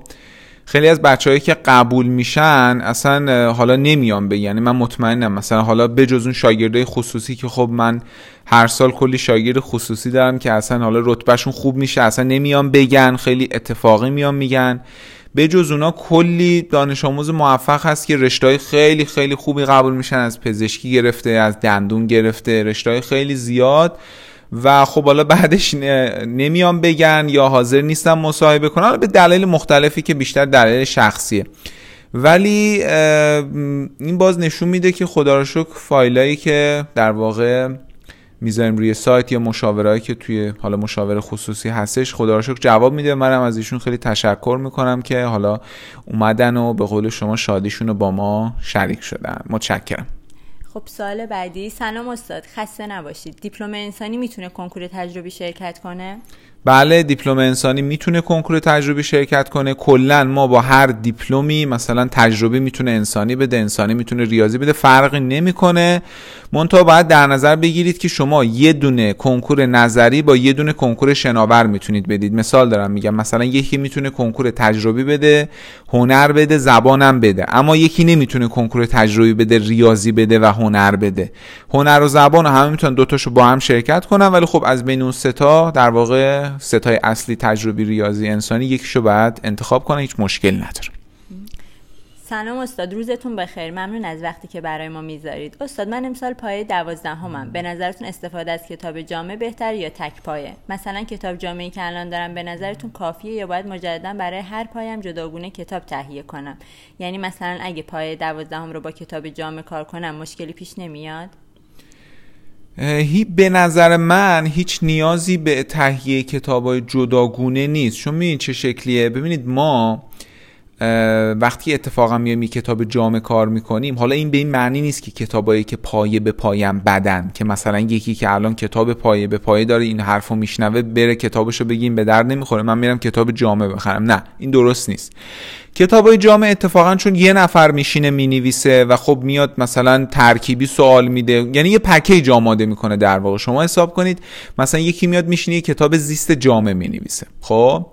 خیلی 0.64 0.88
از 0.88 1.02
بچههایی 1.02 1.40
که 1.40 1.54
قبول 1.64 2.06
میشن 2.06 2.80
اصلا 2.82 3.52
حالا 3.52 3.76
نمیان 3.76 4.28
به 4.28 4.38
یعنی 4.38 4.60
من 4.60 4.76
مطمئنم. 4.76 5.32
مثلا 5.32 5.62
حالا 5.62 5.88
بجز 5.88 6.24
اون 6.24 6.32
شاگرده 6.32 6.84
خصوصی 6.84 7.36
که 7.36 7.48
خب 7.48 7.68
من 7.72 8.00
هر 8.46 8.66
سال 8.66 8.90
کلی 8.90 9.18
شاگرد 9.18 9.58
خصوصی 9.58 10.10
دارم 10.10 10.38
که 10.38 10.52
اصلا 10.52 10.84
حالا 10.84 11.00
رتبهشون 11.04 11.52
خوب 11.52 11.76
میشه 11.76 12.00
اصلا 12.02 12.24
نمیان 12.24 12.70
بگن 12.70 13.16
خیلی 13.16 13.48
اتفاقی 13.52 14.10
میان 14.10 14.34
میگن. 14.34 14.80
به 15.34 15.48
جز 15.48 15.70
اونا 15.70 15.90
کلی 15.90 16.62
دانش 16.62 17.04
آموز 17.04 17.30
موفق 17.30 17.86
هست 17.86 18.06
که 18.06 18.16
رشتهای 18.16 18.58
خیلی 18.58 19.04
خیلی 19.04 19.34
خوبی 19.34 19.64
قبول 19.64 19.92
میشن 19.92 20.18
از 20.18 20.40
پزشکی 20.40 20.92
گرفته 20.92 21.30
از 21.30 21.60
دندون 21.60 22.06
گرفته 22.06 22.62
رشتهای 22.62 23.00
خیلی 23.00 23.34
زیاد. 23.34 23.98
و 24.62 24.84
خب 24.84 25.04
حالا 25.04 25.24
بعدش 25.24 25.74
نمیان 25.74 26.80
بگن 26.80 27.26
یا 27.28 27.48
حاضر 27.48 27.80
نیستن 27.80 28.12
مصاحبه 28.12 28.68
کنن. 28.68 28.96
به 28.96 29.06
دلایل 29.06 29.44
مختلفی 29.44 30.02
که 30.02 30.14
بیشتر 30.14 30.44
دلایل 30.44 30.84
شخصیه. 30.84 31.44
ولی 32.14 32.84
این 34.00 34.18
باز 34.18 34.38
نشون 34.38 34.68
میده 34.68 34.92
که 34.92 35.06
خدا 35.06 35.38
رو 35.38 35.44
شکر 35.44 35.74
فایلایی 35.74 36.36
که 36.36 36.84
در 36.94 37.10
واقع 37.10 37.68
می‌ذاریم 38.40 38.76
روی 38.76 38.94
سایت 38.94 39.32
یا 39.32 39.38
مشاورهایی 39.38 40.00
که 40.00 40.14
توی 40.14 40.52
حالا 40.58 40.76
مشاور 40.76 41.20
خصوصی 41.20 41.68
هستش 41.68 42.14
خدا 42.14 42.36
رو 42.36 42.42
شکر 42.42 42.58
جواب 42.60 42.92
میده. 42.92 43.14
منم 43.14 43.40
از 43.40 43.56
ایشون 43.56 43.78
خیلی 43.78 43.96
تشکر 43.96 44.58
می‌کنم 44.62 45.02
که 45.02 45.24
حالا 45.24 45.60
اومدن 46.04 46.56
و 46.56 46.74
به 46.74 46.86
قول 46.86 47.08
شما 47.08 47.36
شادیشون 47.36 47.88
رو 47.88 47.94
با 47.94 48.10
ما 48.10 48.54
شریک 48.60 49.00
شدن. 49.00 49.40
متشکرم. 49.50 50.06
خب 50.74 50.82
سال 50.84 51.26
بعدی. 51.26 51.70
سلام 51.70 52.08
استاد 52.08 52.42
خسته 52.56 52.86
نباشید. 52.86 53.38
دیپلم 53.40 53.74
انسانی 53.74 54.16
می‌تونه 54.16 54.48
کنکور 54.48 54.86
تجربی 54.86 55.30
شرکت 55.30 55.78
کنه؟ 55.78 56.18
بله 56.64 57.02
دیپلم 57.02 57.38
انسانی 57.38 57.82
می‌تونه 57.82 58.20
کنکور 58.20 58.58
تجربی 58.58 59.02
شرکت 59.02 59.48
کنه. 59.48 59.74
کلا 59.74 60.24
ما 60.24 60.46
با 60.46 60.60
هر 60.60 60.86
دیپلمی 60.86 61.66
مثلا 61.66 62.08
تجربی 62.10 62.60
می‌تونه 62.60 62.90
انسانی 62.90 63.36
بده 63.36 63.56
انسانی 63.56 63.94
می‌تونه 63.94 64.24
ریاضی 64.24 64.58
بده 64.58 64.72
فرقی 64.72 65.20
نمی‌کنه. 65.20 66.02
منتها 66.52 66.82
باید 66.82 67.08
در 67.08 67.26
نظر 67.26 67.56
بگیرید 67.56 67.98
که 67.98 68.08
شما 68.08 68.44
یه 68.44 68.72
دونه 68.72 69.12
کنکور 69.12 69.66
نظری 69.66 70.22
با 70.22 70.36
یه 70.36 70.52
دونه 70.52 70.72
کنکور 70.72 71.14
شناور 71.14 71.66
می‌تونید 71.66 72.08
بدید. 72.08 72.34
مثال 72.34 72.68
دارم 72.68 72.90
میگم 72.90 73.14
مثلا 73.14 73.44
یکی 73.44 73.76
می‌تونه 73.76 74.10
کنکور 74.10 74.50
تجربی 74.50 75.04
بده 75.04 75.48
هنر 75.92 76.32
بده 76.32 76.58
زبانم 76.58 77.20
بده. 77.20 77.44
اما 77.48 77.76
یکی 77.76 78.04
نمی‌تونه 78.04 78.48
کنکور 78.48 78.86
تجربی 78.86 79.34
بده 79.34 79.58
ریاضی 79.58 80.12
بده 80.12 80.38
و 80.38 80.44
هنر 80.44 80.96
بده. 80.96 81.32
هنر 81.74 82.00
و 82.02 82.08
زبان 82.08 82.46
همه 82.46 82.70
می‌تونن 82.70 82.94
دوتاشو 82.94 83.30
با 83.30 83.44
هم 83.44 83.58
شرکت 83.58 84.06
کنن 84.06 84.26
ولی 84.26 84.46
خب 84.46 84.64
از 84.66 84.84
بین 84.84 85.02
اون 85.02 85.12
ستا 85.12 85.70
در 85.70 85.90
واقع 85.90 86.49
ستای 86.58 87.00
اصلی 87.02 87.36
تجربی 87.36 87.84
ریاضی 87.84 88.28
انسانی 88.28 88.64
یکیشو 88.64 89.02
باید 89.02 89.40
انتخاب 89.44 89.84
کنه 89.84 90.00
هیچ 90.00 90.14
مشکل 90.18 90.54
نداره. 90.54 90.88
سلام 92.24 92.58
استاد 92.58 92.94
روزتون 92.94 93.36
بخیر. 93.36 93.70
ممنون 93.70 94.04
از 94.04 94.22
وقتی 94.22 94.48
که 94.48 94.60
برای 94.60 94.88
ما 94.88 95.00
می‌ذارید. 95.00 95.56
استاد 95.60 95.88
من 95.88 96.04
امسال 96.04 96.32
پایه 96.32 96.64
دوازدهمم. 96.64 97.50
به 97.50 97.62
نظرتون 97.62 98.08
استفاده 98.08 98.52
از 98.52 98.62
کتاب 98.68 99.00
جامعه 99.00 99.36
بهتر 99.36 99.74
یا 99.74 99.88
تک 99.88 100.22
پایه؟ 100.22 100.52
مثلا 100.68 101.02
کتاب 101.04 101.36
جامعه 101.36 101.70
که 101.70 101.86
الان 101.86 102.10
دارم 102.10 102.34
به 102.34 102.42
نظرتون 102.42 102.90
کافیه 102.90 103.32
یا 103.32 103.46
باید 103.46 103.66
مجددا 103.66 104.14
برای 104.14 104.40
هر 104.40 104.64
پایم 104.64 105.00
جداگونه 105.00 105.50
کتاب 105.50 105.86
تهیه 105.86 106.22
کنم؟ 106.22 106.56
یعنی 106.98 107.18
مثلا 107.18 107.58
اگه 107.60 107.82
پایه 107.82 108.16
دوازدهم 108.16 108.72
رو 108.72 108.80
با 108.80 108.90
کتاب 108.90 109.28
جامعه 109.28 109.62
کار 109.62 109.84
کنم 109.84 110.14
مشکلی 110.14 110.52
پیش 110.52 110.78
نمیاد؟ 110.78 111.28
به 113.36 113.48
نظر 113.48 113.96
من 113.96 114.46
هیچ 114.46 114.78
نیازی 114.82 115.36
به 115.36 115.62
تهیه 115.62 116.22
کتاب 116.22 116.80
جداگونه 116.80 117.66
نیست. 117.66 117.96
چون 117.96 118.14
می‌بینید 118.14 118.40
چه 118.40 118.52
شکلیه؟ 118.52 119.08
ببینید 119.08 119.48
ما 119.48 120.02
وقتی 121.40 121.74
اتفاقا 121.74 122.18
میایم 122.18 122.46
کتاب 122.46 122.84
جامع 122.84 123.18
کار 123.18 123.48
می‌کنیم 123.48 123.98
حالا 123.98 124.14
این 124.14 124.30
به 124.30 124.38
این 124.38 124.48
معنی 124.48 124.80
نیست 124.80 125.02
که 125.02 125.10
کتابایی 125.10 125.64
که 125.64 125.76
پایه 125.76 126.20
به 126.20 126.32
پایم 126.32 126.78
بدن 126.78 127.30
که 127.34 127.44
مثلا 127.44 127.80
یکی 127.80 128.14
که 128.14 128.34
الان 128.34 128.54
کتاب 128.54 128.92
پایه 128.92 129.26
به 129.26 129.38
پایه 129.38 129.64
داره 129.64 129.84
این 129.84 130.00
حرفو 130.00 130.34
میشنوه 130.34 130.82
بره 130.82 131.14
کتابشو 131.14 131.64
بگیم 131.64 131.94
به 131.94 132.04
درد 132.04 132.26
نمی‌خوره 132.26 132.62
من 132.62 132.78
میرم 132.78 132.98
کتاب 132.98 133.30
جامع 133.30 133.68
بخرم. 133.68 134.02
نه 134.02 134.22
این 134.38 134.50
درست 134.50 134.88
نیست. 134.88 135.12
کتابای 135.74 136.16
جامع 136.16 136.46
اتفاقا 136.46 136.96
چون 136.96 137.14
یه 137.14 137.32
نفر 137.32 137.70
میشینه 137.70 138.10
می‌نویسه 138.10 138.84
و 138.84 138.96
خب 138.96 139.20
میاد 139.22 139.54
مثلا 139.58 140.04
ترکیبی 140.04 140.66
سوال 140.66 141.08
میده. 141.08 141.32
یعنی 141.52 141.68
یه 141.68 141.78
پکیج 141.78 142.30
آماده 142.30 142.66
می‌کنه 142.66 142.96
در 142.96 143.18
واقع. 143.18 143.38
شما 143.38 143.62
حساب 143.62 143.94
کنید 143.94 144.18
مثلا 144.58 144.80
یکی 144.80 145.06
میاد 145.06 145.28
میشینه 145.28 145.54
یه 145.54 145.60
کتاب 145.60 145.96
زیست 145.96 146.32
جامع 146.32 146.72
می‌نویسه. 146.72 147.26
خب؟ 147.40 147.86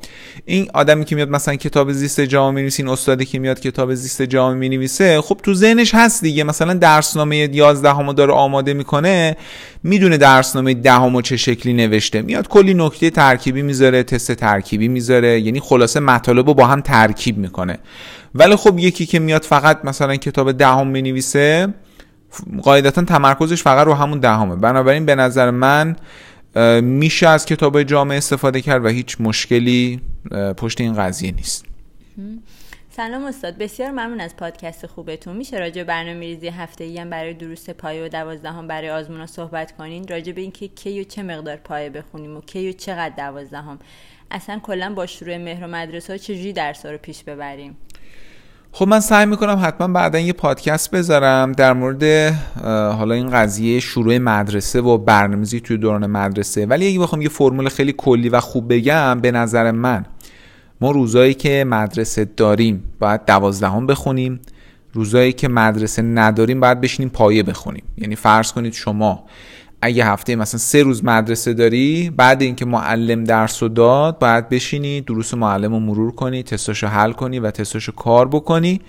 این 0.45 0.67
آدمی 0.73 1.05
که 1.05 1.15
میاد 1.15 1.29
مثلا 1.29 1.55
کتاب 1.55 1.91
زیست 1.91 2.21
جامع 2.21 2.55
می‌نویسه 2.55 2.83
این 2.83 2.91
استادی 2.91 3.25
که 3.25 3.39
میاد 3.39 3.59
کتاب 3.59 3.93
زیست 3.93 4.21
جامع 4.21 4.55
می‌نویسه 4.55 5.21
خب 5.21 5.39
تو 5.43 5.53
ذهنش 5.53 5.95
هست 5.95 6.21
دیگه. 6.21 6.43
مثلا 6.43 6.73
درسنامه 6.73 7.37
11 7.37 7.93
همو 7.93 8.13
داره 8.13 8.33
آماده 8.33 8.73
می‌کنه 8.73 9.37
می‌دونه 9.83 10.17
درسنامه 10.17 10.73
دهمو 10.73 11.21
چه 11.21 11.37
شکلی 11.37 11.73
نوشته. 11.73 12.21
میاد 12.21 12.47
کلی 12.47 12.73
نکته 12.73 13.09
ترکیبی 13.09 13.61
می‌ذاره 13.61 14.03
تست 14.03 14.31
ترکیبی 14.31 14.87
می‌ذاره. 14.87 15.41
یعنی 15.41 15.59
خلاصه 15.59 15.99
مطالب 15.99 16.47
رو 16.47 16.53
با 16.53 16.65
هم 16.65 16.81
ترکیب 16.81 17.37
می‌کنه. 17.37 17.66
ولی 18.35 18.55
خب 18.55 18.79
یکی 18.79 19.05
که 19.05 19.19
میاد 19.19 19.43
فقط 19.43 19.85
مثلا 19.85 20.15
کتاب 20.15 20.51
دهم 20.51 20.87
می‌نویسه 20.87 21.73
قاعدتا 22.63 23.03
تمرکزش 23.03 23.63
فقط 23.63 23.87
رو 23.87 23.93
همون 23.93 24.19
دهمه. 24.19 24.55
بنابراین 24.55 25.05
به 25.05 25.15
نظر 25.15 25.51
من 25.51 25.95
میشه 26.81 27.27
از 27.27 27.45
کتاب 27.45 27.83
جامعه 27.83 28.17
استفاده 28.17 28.61
کرد 28.61 28.85
و 28.85 28.87
هیچ 28.87 29.17
مشکلی 29.19 30.01
پشت 30.57 30.81
این 30.81 30.93
قضیه 30.93 31.31
نیست. 31.31 31.65
سلام 32.89 33.23
استاد. 33.23 33.57
بسیار 33.57 33.91
ممنون 33.91 34.21
از 34.21 34.35
پادکست 34.35 34.87
خوبتون. 34.87 35.35
میشه 35.35 35.57
راجع 35.57 35.83
برنامه 35.83 36.19
ریزی 36.19 36.47
هفته 36.47 36.83
ای 36.83 36.97
هم 36.97 37.09
برای 37.09 37.33
دروس 37.33 37.69
پایه 37.69 38.05
و 38.05 38.07
دوازدهم 38.07 38.67
برای 38.67 38.89
آزمون 38.89 39.25
صحبت 39.25 39.77
کنین؟ 39.77 40.07
راجع 40.07 40.31
به 40.31 40.41
اینکه 40.41 40.67
کی 40.67 41.01
و 41.01 41.03
چه 41.03 41.23
مقدار 41.23 41.55
پایه 41.55 41.89
بخونیم 41.89 42.37
و 42.37 42.41
کی 42.41 42.69
و 42.69 42.71
چقدر 42.71 43.15
دوازدهم؟ 43.17 43.79
اصلا 44.31 44.59
کلا 44.63 44.93
با 44.93 45.05
شروع 45.05 45.37
مهر 45.37 45.63
و 45.63 45.67
مدرسه 45.67 46.13
ها 46.13 46.17
چجوری 46.17 46.53
درس 46.53 46.85
رو 46.85 46.97
پیش 46.97 47.23
ببریم؟ 47.23 47.77
خب 48.71 48.87
من 48.87 48.99
سعی 48.99 49.25
می‌کنم 49.25 49.59
حتما 49.63 49.87
بعدا 49.87 50.19
یه 50.19 50.33
پادکست 50.33 50.91
بذارم 50.91 51.51
در 51.51 51.73
مورد 51.73 52.33
حالا 52.93 53.15
این 53.15 53.29
قضیه 53.29 53.79
شروع 53.79 54.17
مدرسه 54.17 54.81
و 54.81 54.97
برنامه‌ریزی 54.97 55.59
توی 55.59 55.77
دوران 55.77 56.05
مدرسه. 56.05 56.65
ولی 56.65 56.87
اگه 56.87 56.99
بخوام 56.99 57.21
یه 57.21 57.29
فرمول 57.29 57.69
خیلی 57.69 57.93
کلی 57.97 58.29
و 58.29 58.39
خوب 58.39 58.73
بگم 58.73 59.19
به 59.21 59.31
نظر 59.31 59.71
من 59.71 60.05
ما 60.81 60.91
روزایی 60.91 61.33
که 61.33 61.63
مدرسه 61.67 62.25
داریم 62.25 62.83
باید 62.99 63.25
دوازدهم 63.25 63.87
بخونیم 63.87 64.39
روزایی 64.93 65.33
که 65.33 65.47
مدرسه 65.47 66.01
نداریم 66.01 66.59
باید 66.59 66.81
بشینیم 66.81 67.09
پایه 67.09 67.43
بخونیم. 67.43 67.83
یعنی 67.97 68.15
فرض 68.15 68.51
کنید 68.51 68.73
شما 68.73 69.23
اگه 69.81 70.05
هفته 70.05 70.35
مثلا 70.35 70.59
سه 70.59 70.83
روز 70.83 71.05
مدرسه 71.05 71.53
داری 71.53 72.11
بعد 72.17 72.41
اینکه 72.41 72.65
معلم 72.65 73.23
درس 73.23 73.63
رو 73.63 73.69
داد 73.69 74.19
باید 74.19 74.49
بشینی 74.49 75.01
دروس 75.01 75.33
معلم 75.33 75.73
رو 75.73 75.79
مرور 75.79 76.11
کنی 76.11 76.43
تستاشو 76.43 76.87
حل 76.87 77.11
کنی 77.11 77.39
و 77.39 77.51
تستاشو 77.51 77.91
کار 77.91 78.27
بکنی. 78.27 78.81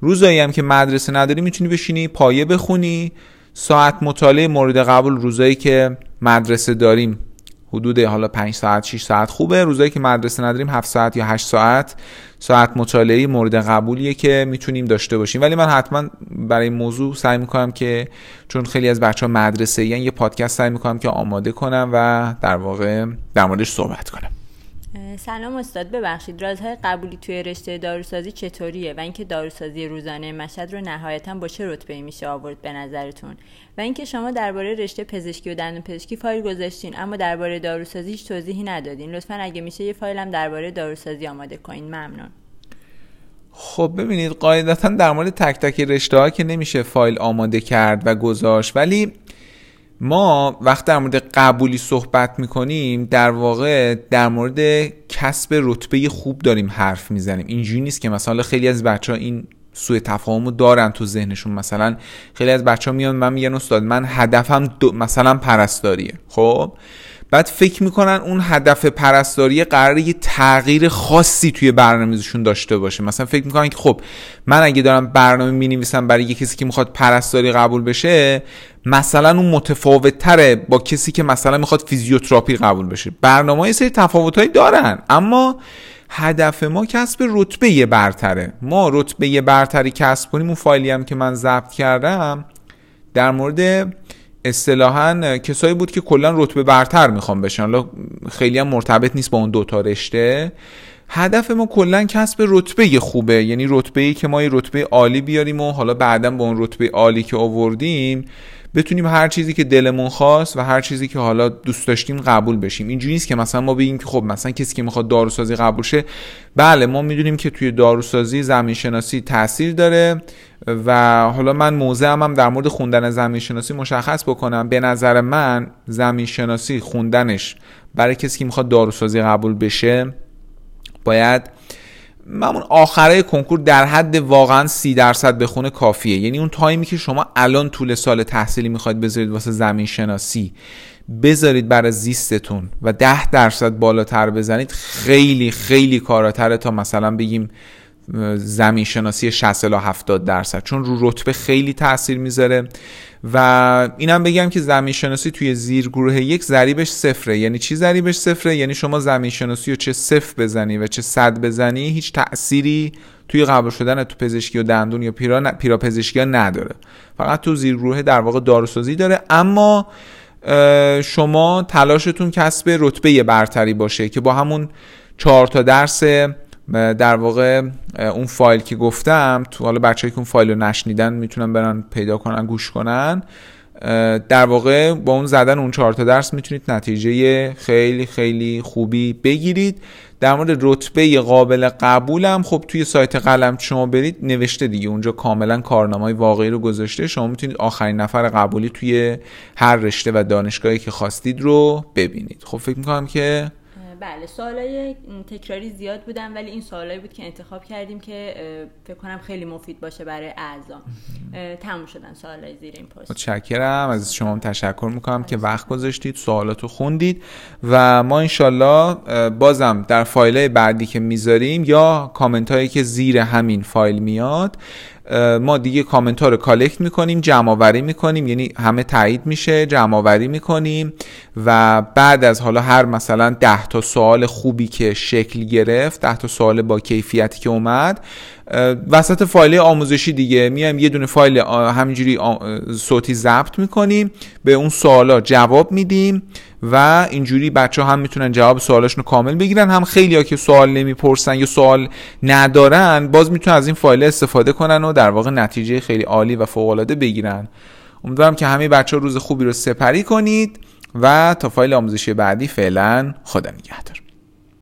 روزایی 0.00 0.38
هم 0.38 0.52
که 0.52 0.62
مدرسه 0.62 1.12
نداری 1.12 1.40
می‌تونی 1.40 1.70
بشینی 1.70 2.08
پایه 2.08 2.44
بخونی. 2.44 3.12
ساعت 3.54 3.94
مطالعه 4.02 4.48
مورد 4.48 4.76
قبول 4.76 5.16
روزایی 5.16 5.54
که 5.54 5.96
مدرسه 6.22 6.74
داریم. 6.74 7.18
حدود 7.76 7.98
حالا 7.98 8.28
5 8.28 8.54
ساعت 8.54 8.84
6 8.84 9.02
ساعت. 9.02 9.30
خوبه. 9.30 9.64
روزایی 9.64 9.90
که 9.90 10.00
مدرسه 10.00 10.42
نداریم 10.42 10.70
7 10.70 10.88
ساعت 10.88 11.16
یا 11.16 11.24
8 11.24 11.46
ساعت. 11.46 11.94
ساعت 12.38 12.70
مطالعه 12.76 13.26
مورد 13.26 13.54
قبولیه 13.54 14.14
که 14.14 14.44
می‌تونیم 14.48 14.84
داشته 14.84 15.18
باشیم. 15.18 15.40
ولی 15.40 15.54
من 15.54 15.66
حتما 15.66 16.04
برای 16.30 16.64
این 16.64 16.78
موضوع 16.78 17.14
سعی 17.14 17.38
می‌کنم 17.38 17.72
که 17.72 18.08
چون 18.48 18.64
خیلی 18.64 18.88
از 18.88 19.00
بچه 19.00 19.26
ها 19.26 19.32
مدرسه 19.32 19.84
یه 19.84 20.10
پادکست 20.10 20.56
سعی 20.56 20.70
می‌کنم 20.70 20.98
که 20.98 21.08
آماده 21.08 21.52
کنم 21.52 21.90
و 21.92 22.34
در 22.42 22.56
واقع 22.56 23.06
در 23.34 23.44
موردش 23.46 23.70
صحبت 23.70 24.10
کنم. 24.10 24.30
سلام 25.18 25.56
استاد 25.56 25.90
ببخشید. 25.90 26.42
رازهای 26.42 26.76
قبولی 26.84 27.16
توی 27.16 27.42
رشته 27.42 27.78
داروسازی 27.78 28.32
چطوریه؟ 28.32 28.94
و 28.94 29.00
اینکه 29.00 29.24
داروسازی 29.24 29.88
روزانه 29.88 30.32
مشهد 30.32 30.74
رو 30.74 30.80
نهایتا 30.80 31.34
با 31.34 31.48
چه 31.48 31.66
رتبه 31.66 32.02
میشه 32.02 32.28
آورد 32.28 32.62
به 32.62 32.72
نظرتون؟ 32.72 33.36
و 33.78 33.80
اینکه 33.80 34.04
شما 34.04 34.30
درباره 34.30 34.74
رشته 34.74 35.04
پزشکی 35.04 35.50
و 35.50 35.54
دندون 35.54 35.82
پزشکی 35.82 36.16
فایل 36.16 36.42
گذاشتین 36.42 36.98
اما 36.98 37.16
درباره 37.16 37.58
داروسازی 37.58 38.10
هیچ 38.10 38.28
توضیحی 38.28 38.62
ندادین. 38.62 39.14
لطفا 39.14 39.34
اگه 39.34 39.60
میشه 39.60 39.84
یه 39.84 39.92
فایل 39.92 40.18
هم 40.18 40.30
درباره 40.30 40.70
داروسازی 40.70 41.26
آماده 41.26 41.56
کنین. 41.56 41.84
ممنون. 41.84 42.28
خب 43.58 43.92
ببینید 43.96 44.32
قاعدتا 44.32 44.88
در 44.88 45.12
مورد 45.12 45.30
تک 45.30 45.58
تک 45.58 45.80
رشته 45.80 46.18
ها 46.18 46.30
که 46.30 46.44
نمیشه 46.44 46.82
فایل 46.82 47.18
آماده 47.18 47.60
کرد 47.60 48.02
و 48.06 48.14
گذاشت 48.14 48.76
ولی 48.76 49.12
ما 50.00 50.58
وقت 50.60 50.84
در 50.84 50.98
مورد 50.98 51.16
قبولی 51.16 51.78
صحبت 51.78 52.38
می‌کنیم 52.38 53.04
در 53.04 53.30
واقع 53.30 53.94
در 53.94 54.28
مورد 54.28 54.88
کسب 55.08 55.48
رتبه 55.62 56.08
خوب 56.08 56.38
داریم 56.38 56.70
حرف 56.70 57.10
می‌زنیم. 57.10 57.46
اینجوری 57.48 57.80
نیست 57.80 58.00
که 58.00 58.08
مثلا 58.08 58.42
خیلی 58.42 58.68
از 58.68 58.82
بچه 58.82 59.12
ها 59.12 59.18
این 59.18 59.46
سوء 59.72 59.98
تفاهمو 59.98 60.50
دارن 60.50 60.90
تو 60.90 61.06
ذهنشون. 61.06 61.52
مثلا 61.52 61.96
خیلی 62.34 62.50
از 62.50 62.64
بچه 62.64 62.90
ها 62.90 62.96
میان 62.96 63.16
من 63.16 63.32
میگن 63.32 63.54
استاد 63.54 63.82
من 63.82 64.04
هدفم 64.08 64.68
مثلا 64.94 65.34
پرستاریه. 65.34 66.14
خب؟ 66.28 66.72
بعد 67.30 67.46
فکر 67.46 67.82
می‌کنن 67.82 68.20
اون 68.24 68.40
هدف 68.42 68.84
پرستاری 68.84 69.64
قراره 69.64 70.02
یه 70.02 70.12
تغییر 70.12 70.88
خاصی 70.88 71.50
توی 71.50 71.72
برنامه‌ریزیشون 71.72 72.42
داشته 72.42 72.78
باشه. 72.78 73.04
مثلا 73.04 73.26
فکر 73.26 73.46
می‌کنن 73.46 73.68
که 73.68 73.76
خب 73.76 74.00
من 74.46 74.62
اگه 74.62 74.82
دارم 74.82 75.06
برنامه 75.06 75.50
می‌نویسم 75.50 76.06
برای 76.06 76.24
یه 76.24 76.34
کسی 76.34 76.56
که 76.56 76.64
می‌خواد 76.64 76.92
پرستاری 76.92 77.52
قبول 77.52 77.82
بشه 77.82 78.42
مثلا 78.86 79.30
اون 79.38 79.50
متفاوت 79.50 80.18
تره 80.18 80.56
با 80.68 80.78
کسی 80.78 81.12
که 81.12 81.22
مثلا 81.22 81.58
می‌خواد 81.58 81.82
فیزیوتراپی 81.86 82.56
قبول 82.56 82.86
بشه. 82.86 83.12
برنامه 83.20 83.66
یه 83.66 83.72
سری 83.72 83.90
تفاوتهایی 83.90 84.48
دارن 84.48 84.98
اما 85.10 85.56
هدف 86.10 86.62
ما 86.62 86.86
کسب 86.86 87.24
رتبه 87.30 87.86
برتره. 87.86 88.52
ما 88.62 88.88
رتبه 88.88 89.40
برتری 89.40 89.90
کسب 89.90 90.30
کنیم 90.30 90.46
اون 90.46 90.54
فایلی 90.54 90.90
هم 90.90 91.04
که 91.04 91.14
من 91.14 91.34
ضبط 91.34 91.72
کردم 91.72 92.44
در 93.14 93.30
مورد 93.30 93.92
اصطلاحا 94.48 95.38
کسایی 95.38 95.74
بود 95.74 95.90
که 95.90 96.00
کلا 96.00 96.30
رتبه 96.36 96.62
برتر 96.62 97.10
می‌خوام 97.10 97.40
بشن. 97.40 97.84
خیلی 98.30 98.58
هم 98.58 98.68
مرتبط 98.68 99.10
نیست 99.14 99.30
با 99.30 99.38
اون 99.38 99.50
دوتا 99.50 99.80
رشته. 99.80 100.52
هدف 101.08 101.50
ما 101.50 101.66
کلا 101.66 102.04
کسب 102.04 102.44
رتبه 102.48 103.00
خوبه. 103.00 103.44
یعنی 103.44 103.66
رتبه 103.68 104.00
ای 104.00 104.14
که 104.14 104.28
ما 104.28 104.42
یه 104.42 104.48
رتبه 104.52 104.84
عالی 104.84 105.20
بیاریم 105.20 105.60
و 105.60 105.72
حالا 105.72 105.94
بعدا 105.94 106.30
با 106.30 106.44
اون 106.44 106.62
رتبه 106.62 106.90
عالی 106.92 107.22
که 107.22 107.36
آوردیم 107.36 108.24
بتونیم 108.74 109.06
هر 109.06 109.28
چیزی 109.28 109.52
که 109.52 109.64
دلمون 109.64 110.08
خواست 110.08 110.56
و 110.56 110.60
هر 110.60 110.80
چیزی 110.80 111.08
که 111.08 111.18
حالا 111.18 111.48
دوست 111.48 111.86
داشتیم 111.86 112.20
قبول 112.20 112.56
بشیم. 112.56 112.88
اینجوری 112.88 113.12
نیست 113.12 113.28
که 113.28 113.34
مثلا 113.34 113.60
ما 113.60 113.74
بگیم 113.74 113.98
که 113.98 114.06
خب 114.06 114.22
مثلا 114.22 114.52
کسی 114.52 114.74
که 114.74 114.82
می‌خواد 114.82 115.08
داروسازی 115.08 115.56
قبول 115.56 115.84
شه 115.84 116.04
بله 116.56 116.86
ما 116.86 117.02
می‌دونیم 117.02 117.36
که 117.36 117.50
توی 117.50 117.72
داروسازی 117.72 118.42
زمین 118.42 118.74
شناسی 118.74 119.20
تاثیر 119.20 119.72
داره. 119.72 120.22
و 120.66 121.22
حالا 121.30 121.52
من 121.52 121.74
موضع 121.74 122.12
هم, 122.12 122.34
در 122.34 122.48
مورد 122.48 122.68
خوندن 122.68 123.10
زمین 123.10 123.40
شناسی 123.40 123.74
مشخص 123.74 124.24
بکنم. 124.24 124.68
به 124.68 124.80
نظر 124.80 125.20
من 125.20 125.66
زمین 125.86 126.26
شناسی 126.26 126.80
خوندنش 126.80 127.56
برای 127.94 128.14
کسی 128.14 128.38
که 128.38 128.44
می‌خواد 128.44 128.68
داروسازی 128.68 129.22
قبول 129.22 129.54
بشه 129.54 130.14
باید 131.04 131.42
همون 132.42 132.62
آخره 132.68 133.22
کنکور 133.22 133.58
در 133.58 133.84
حد 133.84 134.16
واقعا 134.16 134.66
سی 134.66 134.94
درصد 134.94 135.38
بخونه 135.38 135.70
کافیه. 135.70 136.18
یعنی 136.18 136.38
اون 136.38 136.48
تایمی 136.48 136.86
که 136.86 136.96
شما 136.96 137.26
الان 137.36 137.70
طول 137.70 137.94
سال 137.94 138.22
تحصیلی 138.22 138.68
می‌خواید 138.68 139.00
بذارید 139.00 139.30
واسه 139.30 139.50
زمین 139.50 139.86
شناسی 139.86 140.52
بذارید 141.22 141.68
برای 141.68 141.92
زیستتون 141.92 142.68
و 142.82 142.92
ده 142.92 143.30
درصد 143.30 143.78
بالاتر 143.78 144.30
بزنید 144.30 144.72
خیلی 144.72 145.50
خیلی 145.50 146.00
کاراتره 146.00 146.56
تا 146.56 146.70
مثلا 146.70 147.16
بگیم 147.16 147.50
زمین 148.36 148.84
شناسی 148.84 149.32
60 149.32 149.64
الی 149.64 149.76
70 149.76 150.24
درصد. 150.24 150.62
چون 150.62 150.84
رو 150.84 151.10
رتبه 151.10 151.32
خیلی 151.32 151.72
تاثیر 151.72 152.18
می‌ذاره. 152.18 152.68
و 153.32 153.88
اینم 153.96 154.22
بگم 154.22 154.48
که 154.48 154.60
زمین 154.60 154.92
شناسی 154.92 155.30
توی 155.30 155.54
زیر 155.54 155.88
گروه 155.88 156.20
یک 156.20 156.44
ضریبش 156.44 156.88
صفره. 156.88 157.38
یعنی 157.38 157.58
چی 157.58 157.76
ضریبش 157.76 158.16
صفره؟ 158.16 158.56
یعنی 158.56 158.74
شما 158.74 159.00
زمین 159.00 159.30
شناسی 159.30 159.70
رو 159.70 159.76
چه 159.76 159.92
صفر 159.92 160.34
بزنی 160.38 160.78
و 160.78 160.86
چه 160.86 161.02
صد 161.02 161.40
بزنی 161.40 161.88
هیچ 161.88 162.12
تأثیری 162.12 162.92
توی 163.28 163.44
قبول 163.44 163.70
شدن 163.70 164.04
تو 164.04 164.16
پزشکی 164.18 164.58
و 164.58 164.62
دندون 164.62 165.02
یا 165.02 165.12
پیرا, 165.12 165.52
پیرا 165.52 165.78
پزشکی 165.78 166.18
ها 166.18 166.24
نداره. 166.24 166.74
فقط 167.18 167.40
تو 167.40 167.54
زیر 167.54 167.76
گروه 167.76 168.02
در 168.02 168.20
واقع 168.20 168.40
داروسازی 168.40 168.94
داره. 168.94 169.20
اما 169.30 169.86
شما 171.04 171.66
تلاشتون 171.68 172.30
کسب 172.30 172.76
رتبه 172.80 173.22
برتری 173.22 173.74
باشه 173.74 174.08
که 174.08 174.20
با 174.20 174.32
همون 174.32 174.68
چهار 175.18 175.46
تا 175.46 175.62
درس 175.62 176.02
در 176.72 177.16
واقع 177.16 177.62
اون 177.98 178.26
فایل 178.26 178.60
که 178.60 178.76
گفتم 178.76 179.42
تو 179.50 179.64
حالا 179.64 179.78
بچه‌ای 179.78 180.10
که 180.10 180.16
اون 180.16 180.24
فایل 180.24 180.50
رو 180.50 180.54
نشنیدن 180.54 181.12
می‌تونن 181.12 181.52
برن 181.52 181.84
پیدا 181.90 182.18
کنن 182.18 182.46
گوش 182.46 182.70
کنن. 182.70 183.22
در 184.28 184.46
واقع 184.46 184.94
با 184.94 185.12
اون 185.12 185.26
زدن 185.26 185.58
اون 185.58 185.70
چهار 185.70 185.92
تا 185.92 186.04
درس 186.04 186.34
می‌تونید 186.34 186.70
نتیجه 186.70 187.52
خیلی 187.52 188.06
خیلی 188.06 188.62
خوبی 188.62 189.12
بگیرید. 189.12 189.82
در 190.20 190.34
مورد 190.34 190.58
رتبه 190.60 191.20
قابل 191.20 191.68
قبولم 191.80 192.42
خب 192.42 192.64
توی 192.68 192.84
سایت 192.84 193.16
قلم 193.16 193.56
شما 193.58 193.86
برید 193.86 194.16
نوشته 194.22 194.66
دیگه. 194.66 194.88
اونجا 194.88 195.12
کاملا 195.12 195.60
کارنامه 195.60 196.12
واقعی 196.12 196.50
رو 196.50 196.58
گذاشته. 196.58 197.06
شما 197.06 197.26
می‌تونید 197.26 197.56
آخرین 197.56 197.96
نفر 197.96 198.28
قبولی 198.28 198.68
توی 198.68 199.16
هر 199.56 199.76
رشته 199.76 200.12
و 200.14 200.24
دانشگاهی 200.28 200.78
که 200.78 200.90
خواستید 200.90 201.40
رو 201.40 201.84
ببینید. 201.96 202.42
خب 202.44 202.58
فکر 202.58 202.78
می‌کنم 202.78 203.06
که 203.06 203.50
بله 204.00 204.26
سوالای 204.26 204.96
تکراری 205.26 205.70
زیاد 205.70 206.04
بودن 206.04 206.32
ولی 206.32 206.50
این 206.50 206.60
سوالایی 206.60 206.98
بود 206.98 207.12
که 207.12 207.24
انتخاب 207.24 207.64
کردیم 207.64 208.00
که 208.00 208.34
فکر 208.84 208.96
کنم 208.96 209.18
خیلی 209.18 209.44
مفید 209.44 209.80
باشه 209.80 210.04
برای 210.04 210.32
اعضا. 210.36 210.82
تموم 211.60 211.86
شدن 211.86 212.14
سوالای 212.14 212.56
زیر 212.56 212.74
این 212.76 212.86
پست. 212.86 213.10
متشکرم. 213.10 213.88
از 213.88 214.14
شما 214.14 214.38
تشکر 214.38 214.90
می‌کنم 214.94 215.24
که 215.24 215.36
وقت 215.36 215.68
گذاشتید 215.68 216.16
سوالاتو 216.16 216.68
خوندید 216.68 217.22
و 217.62 218.02
ما 218.02 218.20
انشالله 218.20 218.94
بازم 219.28 219.84
در 219.88 220.04
فایل 220.04 220.48
بعدی 220.48 220.86
که 220.86 221.00
می‌ذاریم 221.00 221.64
یا 221.64 222.10
کامنت 222.14 222.50
هایی 222.50 222.68
که 222.68 222.82
زیر 222.82 223.18
همین 223.18 223.62
فایل 223.62 223.98
میاد 223.98 224.56
ما 225.40 225.58
دیگه 225.58 225.82
کامنت 225.82 226.22
ها 226.22 226.28
رو 226.28 226.36
کالکت 226.36 226.80
می‌کنیم 226.80 227.20
جمع 227.20 227.50
آوری 227.50 227.82
می‌کنیم 227.82 228.28
یعنی 228.28 228.52
همه 228.58 228.82
تایید 228.82 229.20
میشه 229.24 229.66
جمع 229.66 229.96
آوری 229.96 230.28
می‌کنیم 230.28 230.92
و 231.46 231.82
بعد 231.82 232.24
از 232.24 232.40
حالا 232.40 232.60
هر 232.60 232.84
مثلا 232.84 233.30
ده 233.30 233.66
تا 233.66 233.80
سوال 233.80 234.26
خوبی 234.26 234.66
که 234.66 234.94
شکل 234.94 235.44
گرفت 235.44 236.00
ده 236.00 236.16
تا 236.16 236.28
سوال 236.28 236.62
با 236.62 236.80
کیفیتی 236.80 237.40
که 237.40 237.50
اومد 237.50 238.00
وسط 238.90 239.24
فایل 239.24 239.58
آموزشی 239.58 240.12
دیگه 240.12 240.48
میایم 240.48 240.78
یه 240.78 240.88
دونه 240.88 241.06
فایل 241.06 241.38
همینجوری 241.48 242.18
صوتی 242.78 243.14
ضبط 243.14 243.58
می‌کنیم 243.58 244.10
به 244.44 244.52
اون 244.52 244.68
سوالا 244.68 245.20
جواب 245.20 245.72
میدیم 245.72 246.22
و 246.62 247.06
اینجوری 247.10 247.50
بچه 247.50 247.84
هم 247.84 247.98
می‌تونن 247.98 248.32
جواب 248.32 248.58
سوالاشون 248.58 249.04
رو 249.04 249.10
کامل 249.10 249.34
بگیرن. 249.34 249.70
هم 249.70 249.84
خیلی 249.84 250.16
ها 250.16 250.22
که 250.22 250.36
سوال 250.36 250.70
نمی‌پرسن 250.70 251.34
یا 251.34 251.46
سوال 251.46 251.88
ندارن 252.22 253.08
باز 253.08 253.32
می‌تونن 253.32 253.56
از 253.56 253.66
این 253.66 253.74
فایل 253.74 254.02
استفاده 254.02 254.52
کنن 254.52 254.84
و 254.84 254.92
در 254.96 255.10
واقع 255.10 255.30
نتیجه 255.30 255.80
خیلی 255.80 256.02
عالی 256.02 256.36
و 256.36 256.46
فوق 256.46 256.68
العاده 256.68 256.94
بگیرن. 256.94 257.48
امیدوارم 258.04 258.34
که 258.34 258.46
همه 258.46 258.68
بچه 258.68 258.96
ها 258.96 259.02
روز 259.02 259.16
خوبی 259.16 259.44
رو 259.44 259.52
سپری 259.52 260.02
کنید 260.02 260.58
و 260.94 261.36
تا 261.40 261.48
فایل 261.48 261.74
آموزشی 261.74 262.14
بعدی 262.14 262.46
فعلا 262.46 263.14
خدا 263.24 263.50
نگهدار. 263.50 264.05